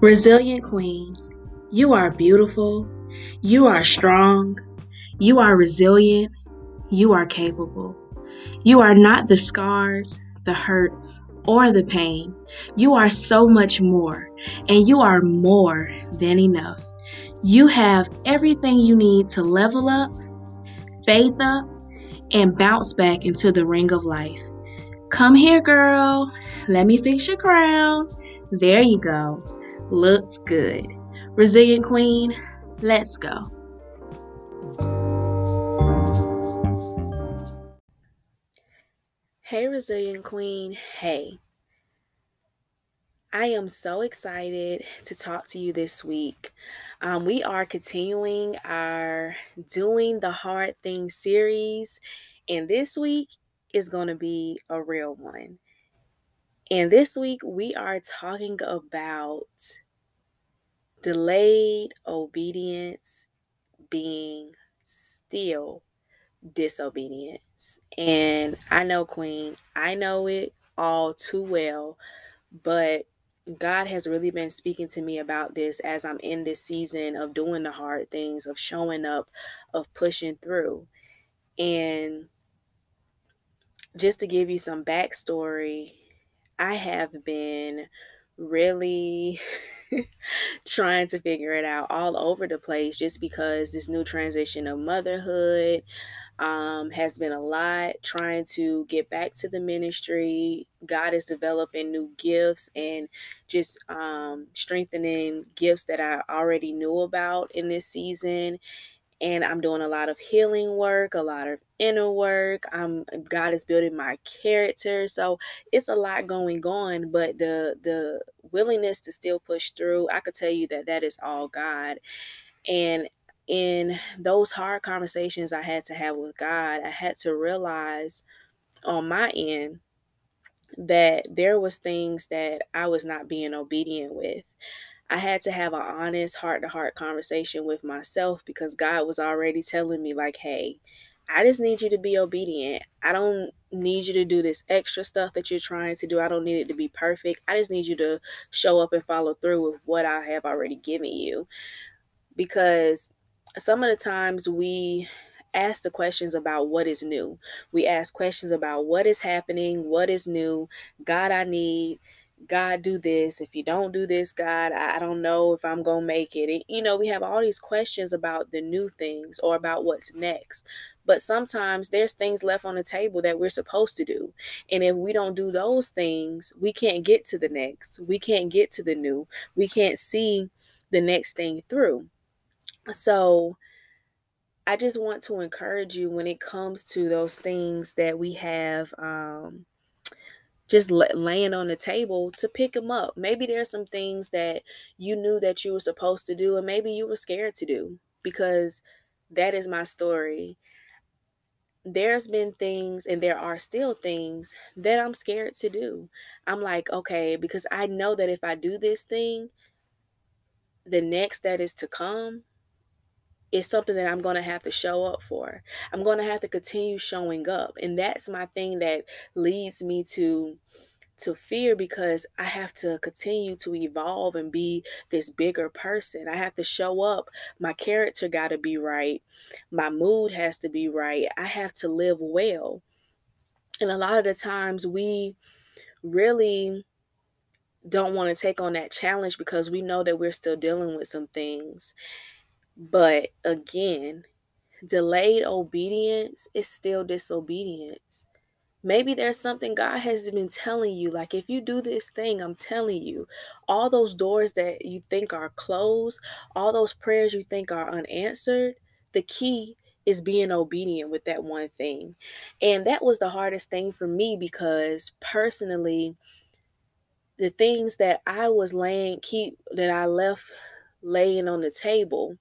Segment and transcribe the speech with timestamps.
[0.00, 1.16] Resilient Queen,
[1.72, 2.88] you are beautiful,
[3.40, 4.56] you are strong,
[5.18, 6.32] you are resilient,
[6.88, 7.96] you are capable.
[8.62, 10.92] You are not the scars, the hurt,
[11.48, 12.32] or the pain.
[12.76, 14.30] You are so much more,
[14.68, 16.80] and you are more than enough.
[17.42, 20.12] You have everything you need to level up,
[21.04, 21.68] faith up,
[22.32, 24.42] and bounce back into the ring of life.
[25.10, 26.32] Come here, girl.
[26.68, 28.06] Let me fix your crown.
[28.52, 29.57] There you go.
[29.90, 30.86] Looks good.
[31.30, 32.34] Resilient Queen,
[32.82, 33.50] let's go.
[39.40, 40.76] Hey, Resilient Queen.
[40.98, 41.38] Hey.
[43.32, 46.52] I am so excited to talk to you this week.
[47.00, 49.36] Um, we are continuing our
[49.72, 51.98] Doing the Hard Thing series,
[52.46, 53.30] and this week
[53.72, 55.58] is going to be a real one.
[56.70, 59.46] And this week we are talking about
[61.02, 63.26] delayed obedience
[63.90, 64.52] being
[64.84, 65.82] still
[66.54, 67.80] disobedience.
[67.96, 71.98] And I know, Queen, I know it all too well,
[72.62, 73.06] but
[73.58, 77.34] God has really been speaking to me about this as I'm in this season of
[77.34, 79.28] doing the hard things, of showing up,
[79.72, 80.86] of pushing through.
[81.58, 82.26] And
[83.96, 85.94] just to give you some backstory,
[86.58, 87.86] I have been
[88.36, 89.40] really
[90.66, 94.78] trying to figure it out all over the place just because this new transition of
[94.78, 95.82] motherhood
[96.38, 97.96] um, has been a lot.
[98.02, 103.08] Trying to get back to the ministry, God is developing new gifts and
[103.48, 108.58] just um, strengthening gifts that I already knew about in this season
[109.20, 112.64] and I'm doing a lot of healing work, a lot of inner work.
[112.72, 115.08] I'm God is building my character.
[115.08, 115.38] So
[115.72, 120.34] it's a lot going on, but the the willingness to still push through, I could
[120.34, 121.98] tell you that that is all God.
[122.68, 123.08] And
[123.48, 128.22] in those hard conversations I had to have with God, I had to realize
[128.84, 129.80] on my end
[130.76, 134.44] that there was things that I was not being obedient with.
[135.10, 139.18] I had to have an honest heart to heart conversation with myself because God was
[139.18, 140.78] already telling me, like, hey,
[141.28, 142.82] I just need you to be obedient.
[143.02, 146.20] I don't need you to do this extra stuff that you're trying to do.
[146.20, 147.40] I don't need it to be perfect.
[147.48, 148.20] I just need you to
[148.50, 151.46] show up and follow through with what I have already given you.
[152.36, 153.12] Because
[153.58, 155.08] some of the times we
[155.54, 157.38] ask the questions about what is new.
[157.72, 160.68] We ask questions about what is happening, what is new,
[161.04, 161.98] God, I need
[162.46, 163.40] God, do this.
[163.40, 166.62] If you don't do this, God, I don't know if I'm going to make it.
[166.68, 170.66] You know, we have all these questions about the new things or about what's next.
[171.04, 174.32] But sometimes there's things left on the table that we're supposed to do.
[174.70, 178.00] And if we don't do those things, we can't get to the next.
[178.00, 179.26] We can't get to the new.
[179.56, 180.48] We can't see
[180.90, 182.06] the next thing through.
[182.90, 183.56] So,
[184.66, 188.92] I just want to encourage you when it comes to those things that we have
[188.98, 189.64] um,
[190.68, 193.16] just laying on the table to pick them up.
[193.16, 194.62] Maybe there's some things that
[194.98, 197.98] you knew that you were supposed to do, and maybe you were scared to do
[198.22, 198.82] because
[199.30, 200.56] that is my story.
[201.84, 206.10] There's been things, and there are still things that I'm scared to do.
[206.46, 209.48] I'm like, okay, because I know that if I do this thing,
[210.84, 212.42] the next that is to come
[213.52, 215.62] is something that I'm going to have to show up for.
[215.92, 217.76] I'm going to have to continue showing up.
[217.80, 219.04] And that's my thing that
[219.34, 220.58] leads me to
[221.18, 226.28] to fear because I have to continue to evolve and be this bigger person.
[226.28, 227.28] I have to show up.
[227.58, 229.20] My character got to be right.
[229.70, 231.26] My mood has to be right.
[231.36, 232.82] I have to live well.
[233.80, 235.34] And a lot of the times we
[236.04, 236.84] really
[237.88, 241.08] don't want to take on that challenge because we know that we're still dealing with
[241.08, 241.94] some things.
[242.78, 244.24] But again,
[244.86, 248.28] delayed obedience is still disobedience.
[248.84, 251.10] Maybe there's something God has been telling you.
[251.10, 253.26] Like, if you do this thing, I'm telling you,
[253.66, 256.20] all those doors that you think are closed,
[256.54, 258.76] all those prayers you think are unanswered,
[259.12, 259.76] the key
[260.06, 262.14] is being obedient with that one thing.
[262.62, 266.16] And that was the hardest thing for me because personally,
[267.38, 270.52] the things that I was laying, keep that I left
[271.02, 272.38] laying on the table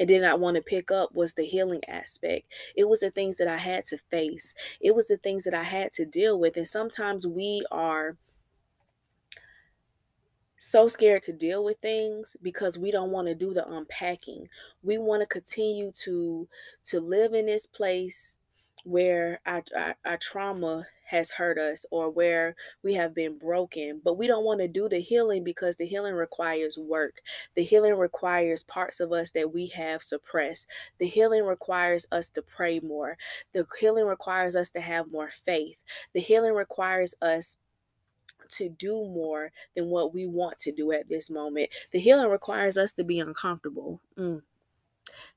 [0.00, 2.52] and did not want to pick up was the healing aspect.
[2.76, 5.64] It was the things that I had to face, it was the things that I
[5.64, 6.56] had to deal with.
[6.58, 8.18] And sometimes we are
[10.58, 14.48] so scared to deal with things because we don't want to do the unpacking.
[14.82, 16.48] We want to continue to
[16.84, 18.38] to live in this place
[18.84, 24.16] where our, our, our, trauma has hurt us or where we have been broken but
[24.16, 27.20] we don't want to do the healing because the healing requires work.
[27.54, 30.68] The healing requires parts of us that we have suppressed.
[30.98, 33.16] The healing requires us to pray more.
[33.52, 35.82] The healing requires us to have more faith.
[36.14, 37.56] The healing requires us
[38.52, 41.70] to do more than what we want to do at this moment.
[41.92, 44.00] The healing requires us to be uncomfortable.
[44.18, 44.42] Mm.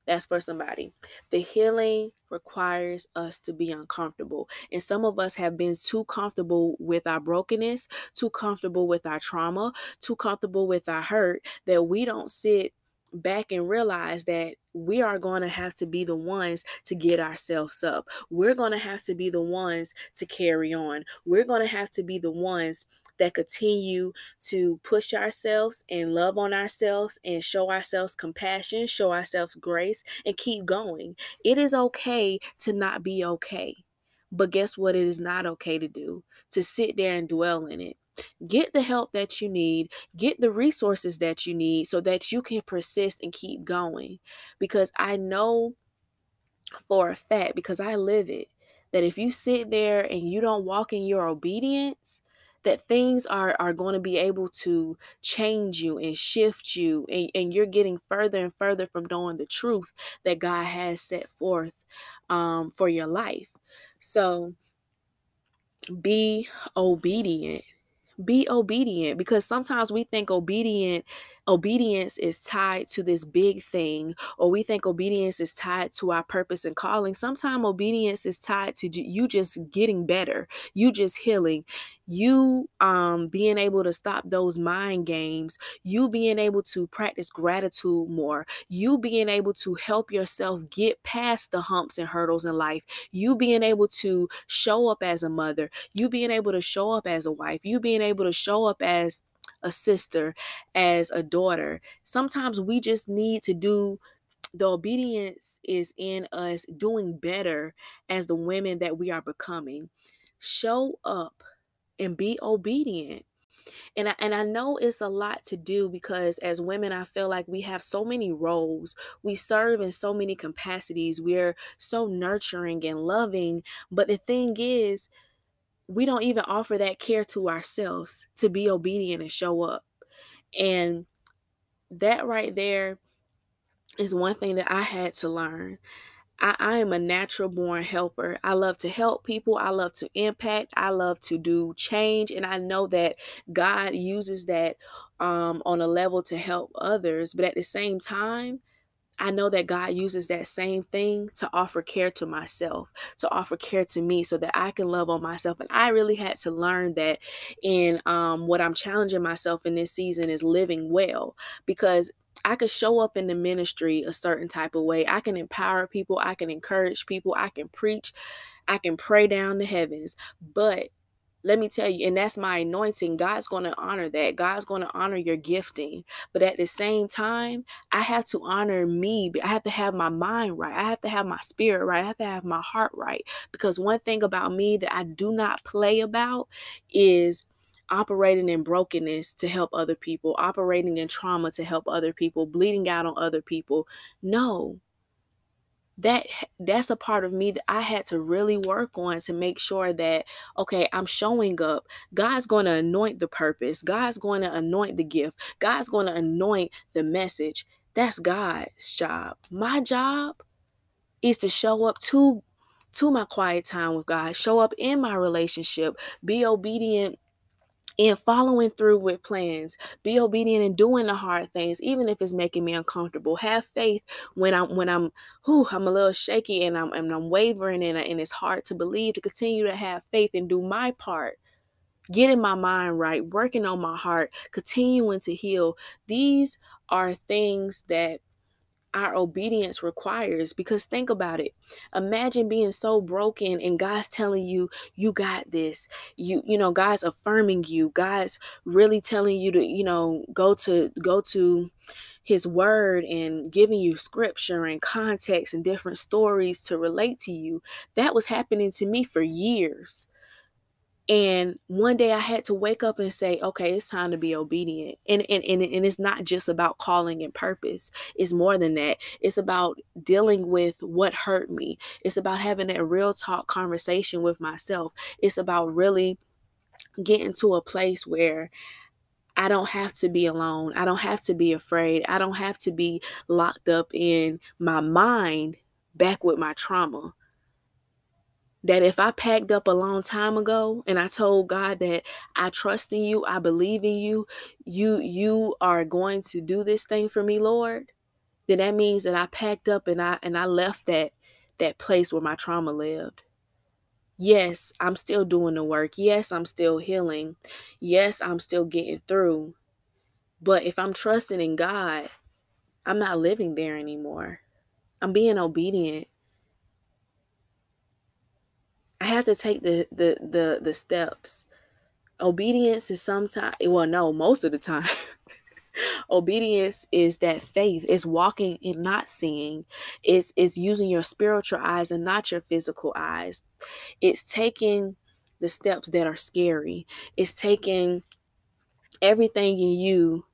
[0.06, 0.92] That's for somebody.
[1.30, 4.48] The healing requires us to be uncomfortable.
[4.72, 9.20] And some of us have been too comfortable with our brokenness, too comfortable with our
[9.20, 12.72] trauma, too comfortable with our hurt that we don't sit
[13.14, 17.20] back and realize that we are going to have to be the ones to get
[17.20, 18.08] ourselves up.
[18.28, 21.04] We're going to have to be the ones to carry on.
[21.24, 22.86] We're going to have to be the ones
[23.18, 24.12] that continue
[24.48, 30.36] to push ourselves and love on ourselves and show ourselves compassion, show ourselves grace, and
[30.36, 31.16] keep going.
[31.44, 33.84] It is okay to not be okay.
[34.32, 34.96] But guess what?
[34.96, 37.96] It is not okay to do to sit there and dwell in it.
[38.46, 42.42] Get the help that you need, get the resources that you need so that you
[42.42, 44.18] can persist and keep going.
[44.58, 45.74] Because I know
[46.88, 48.48] for a fact, because I live it,
[48.92, 52.22] that if you sit there and you don't walk in your obedience,
[52.62, 57.30] that things are are going to be able to change you and shift you and,
[57.34, 59.92] and you're getting further and further from knowing the truth
[60.24, 61.84] that god has set forth
[62.30, 63.50] um, for your life
[63.98, 64.54] so
[66.00, 67.64] be obedient
[68.22, 71.04] be obedient because sometimes we think obedient
[71.48, 76.22] obedience is tied to this big thing or we think obedience is tied to our
[76.22, 77.14] purpose and calling.
[77.14, 81.64] Sometimes obedience is tied to you just getting better you just healing
[82.06, 88.08] you um being able to stop those mind games you being able to practice gratitude
[88.10, 92.84] more you being able to help yourself get past the humps and hurdles in life
[93.10, 97.06] you being able to show up as a mother you being able to show up
[97.06, 99.22] as a wife you being able to show up as
[99.62, 100.34] a sister,
[100.74, 101.80] as a daughter.
[102.04, 103.98] Sometimes we just need to do
[104.52, 107.74] the obedience is in us doing better
[108.08, 109.90] as the women that we are becoming.
[110.38, 111.42] Show up
[111.98, 113.24] and be obedient.
[113.96, 117.28] And I, and I know it's a lot to do because as women, I feel
[117.28, 118.96] like we have so many roles.
[119.22, 121.20] We serve in so many capacities.
[121.20, 123.62] We're so nurturing and loving.
[123.90, 125.08] But the thing is,
[125.86, 129.84] we don't even offer that care to ourselves to be obedient and show up.
[130.58, 131.06] And
[131.90, 132.98] that right there
[133.98, 135.78] is one thing that I had to learn.
[136.40, 138.38] I, I, am a natural born helper.
[138.42, 139.56] I love to help people.
[139.56, 140.72] I love to impact.
[140.76, 142.30] I love to do change.
[142.30, 143.16] And I know that
[143.52, 144.76] God uses that
[145.20, 147.34] um, on a level to help others.
[147.34, 148.60] But at the same time,
[149.18, 153.56] I know that God uses that same thing to offer care to myself, to offer
[153.56, 155.60] care to me so that I can love on myself.
[155.60, 157.20] And I really had to learn that
[157.62, 162.10] in um, what I'm challenging myself in this season is living well because
[162.44, 165.06] I could show up in the ministry a certain type of way.
[165.06, 168.12] I can empower people, I can encourage people, I can preach,
[168.68, 170.16] I can pray down the heavens.
[170.54, 170.88] But
[171.46, 173.18] let me tell you, and that's my anointing.
[173.18, 174.34] God's going to honor that.
[174.34, 176.04] God's going to honor your gifting.
[176.32, 179.30] But at the same time, I have to honor me.
[179.42, 180.74] I have to have my mind right.
[180.74, 182.02] I have to have my spirit right.
[182.02, 183.22] I have to have my heart right.
[183.52, 186.48] Because one thing about me that I do not play about
[186.90, 187.44] is
[187.90, 192.88] operating in brokenness to help other people, operating in trauma to help other people, bleeding
[192.88, 193.86] out on other people.
[194.22, 194.80] No,
[195.98, 196.26] that
[196.58, 199.92] that's a part of me that I had to really work on to make sure
[199.92, 200.26] that
[200.58, 201.86] okay, I'm showing up.
[202.12, 203.82] God's going to anoint the purpose.
[203.82, 205.54] God's going to anoint the gift.
[205.60, 207.66] God's going to anoint the message.
[207.94, 209.36] That's God's job.
[209.50, 210.36] My job
[211.22, 212.42] is to show up to
[212.94, 217.18] to my quiet time with God, show up in my relationship, be obedient
[217.98, 219.76] and following through with plans.
[220.02, 223.36] Be obedient and doing the hard things even if it's making me uncomfortable.
[223.36, 224.02] Have faith
[224.34, 225.10] when i'm when i'm
[225.44, 228.74] whew, i'm a little shaky and i'm and i'm wavering and, and it's hard to
[228.74, 231.38] believe to continue to have faith and do my part.
[232.12, 235.76] Getting my mind right working on my heart continuing to heal.
[236.06, 236.58] These
[236.90, 238.20] are things that
[238.94, 241.52] our obedience requires because think about it.
[241.94, 245.88] Imagine being so broken and god's telling you you got this.
[246.16, 247.90] You you know god's affirming you.
[247.90, 251.70] God's really telling you to you know go to go to
[252.22, 257.62] his word and giving you scripture and context and different stories to relate to you.
[257.96, 260.06] That was happening to me for years
[261.08, 264.34] And one day I had to wake up and say, okay, it's time to be
[264.34, 264.98] obedient.
[265.06, 268.98] And, and, and, and it's not just about calling and purpose, it's more than that.
[269.20, 274.40] It's about dealing with what hurt me, it's about having that real talk conversation with
[274.40, 274.92] myself.
[275.18, 276.18] It's about really
[277.02, 278.50] getting to a place where
[279.36, 280.72] I don't have to be alone.
[280.74, 282.04] I don't have to be afraid.
[282.08, 285.56] I don't have to be locked up in my mind
[285.94, 287.14] back with my trauma
[288.64, 292.04] that if I packed up a long time ago and I told God that
[292.34, 294.26] I trust in you, I believe in you,
[294.64, 297.92] you you are going to do this thing for me, Lord,
[298.48, 301.12] then that means that I packed up and I and I left that
[301.58, 303.24] that place where my trauma lived.
[304.18, 305.92] Yes, I'm still doing the work.
[305.96, 307.36] Yes, I'm still healing.
[307.80, 309.54] Yes, I'm still getting through.
[310.40, 312.08] But if I'm trusting in God,
[312.86, 314.40] I'm not living there anymore.
[315.02, 316.06] I'm being obedient
[319.00, 321.46] I have to take the the the the steps.
[322.20, 324.84] Obedience is sometimes well no, most of the time.
[326.08, 329.64] obedience is that faith it's walking and not seeing
[330.04, 333.42] it's it's using your spiritual eyes and not your physical eyes
[334.00, 334.94] it's taking
[335.40, 338.04] the steps that are scary it's taking
[339.02, 340.24] everything in you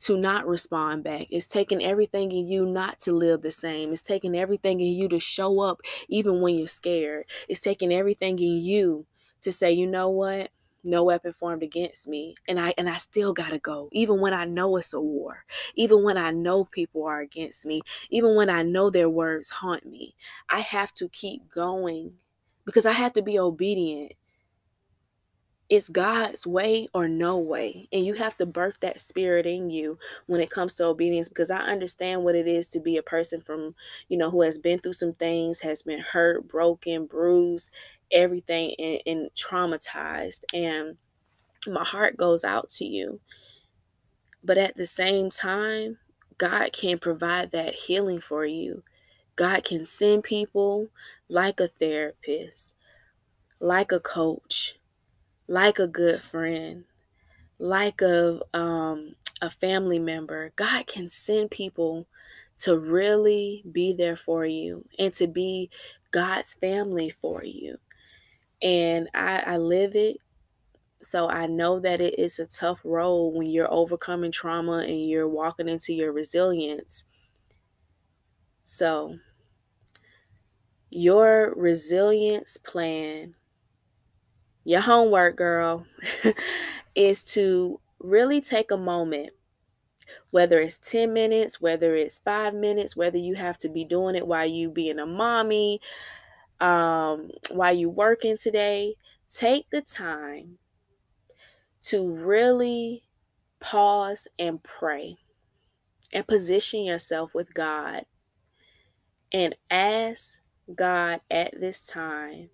[0.00, 1.26] to not respond back.
[1.30, 3.92] It's taking everything in you not to live the same.
[3.92, 7.26] It's taking everything in you to show up even when you're scared.
[7.48, 9.06] It's taking everything in you
[9.42, 10.50] to say, you know what?
[10.82, 12.34] No weapon formed against me.
[12.48, 13.90] And I and I still gotta go.
[13.92, 15.44] Even when I know it's a war.
[15.74, 17.82] Even when I know people are against me.
[18.08, 20.14] Even when I know their words haunt me.
[20.48, 22.14] I have to keep going
[22.64, 24.12] because I have to be obedient
[25.70, 27.88] it's God's way or no way.
[27.92, 31.50] And you have to birth that spirit in you when it comes to obedience because
[31.50, 33.76] I understand what it is to be a person from,
[34.08, 37.70] you know, who has been through some things, has been hurt, broken, bruised,
[38.10, 40.42] everything, and, and traumatized.
[40.52, 40.96] And
[41.68, 43.20] my heart goes out to you.
[44.42, 45.98] But at the same time,
[46.36, 48.82] God can provide that healing for you.
[49.36, 50.88] God can send people
[51.28, 52.74] like a therapist,
[53.60, 54.79] like a coach,
[55.50, 56.84] like a good friend,
[57.58, 60.52] like a um, a family member.
[60.54, 62.06] God can send people
[62.58, 65.68] to really be there for you and to be
[66.12, 67.78] God's family for you.
[68.62, 70.18] And I, I live it.
[71.02, 75.28] So I know that it is a tough road when you're overcoming trauma and you're
[75.28, 77.06] walking into your resilience.
[78.62, 79.16] So,
[80.90, 83.34] your resilience plan
[84.64, 85.86] your homework, girl,
[86.94, 89.30] is to really take a moment,
[90.30, 94.26] whether it's 10 minutes, whether it's five minutes, whether you have to be doing it
[94.26, 95.80] while you being a mommy,
[96.60, 98.94] um, while you working today,
[99.28, 100.58] take the time
[101.80, 103.02] to really
[103.60, 105.16] pause and pray
[106.12, 108.04] and position yourself with God
[109.32, 110.40] and ask
[110.74, 112.50] God at this time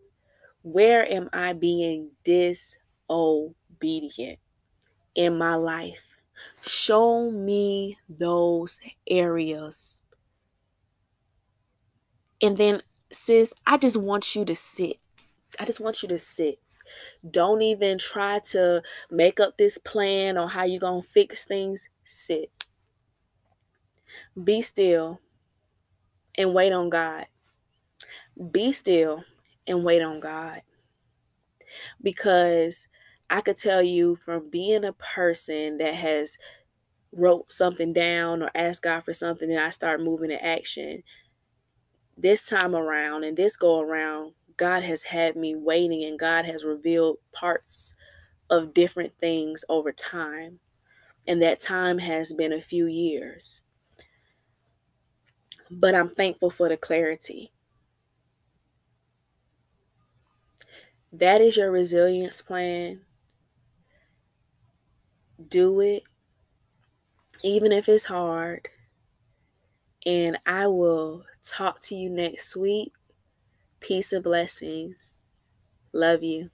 [0.67, 2.81] where am I being disobedient
[5.15, 6.17] in my life?
[6.61, 10.01] Show me those areas.
[12.43, 12.83] And then,
[13.13, 14.97] sis, I just want you to sit.
[15.61, 16.59] I just want you to sit.
[17.29, 21.89] Don't even try to make up this plan on how you're going to fix things.
[22.05, 22.51] Sit.
[24.43, 25.21] Be still
[26.37, 27.27] and wait on God.
[28.51, 29.23] Be still
[29.67, 30.63] and wait on God.
[32.03, 32.89] Because
[33.29, 36.39] I could tell you from being a person that has
[37.17, 41.03] wrote something down or asked God for something and I start moving in action,
[42.17, 46.65] this time around and this go around, God has had me waiting and God has
[46.65, 47.95] revealed parts
[48.49, 50.61] of different things over time.
[51.27, 53.65] And that time has been a few years.
[55.71, 57.53] But I'm thankful for the clarity
[61.13, 63.01] that is your resilience plan.
[65.49, 66.05] Do it,
[67.43, 68.69] even if it's hard.
[70.07, 72.93] And I will talk to you next week.
[73.81, 75.23] Peace and blessings.
[75.93, 76.51] Love you.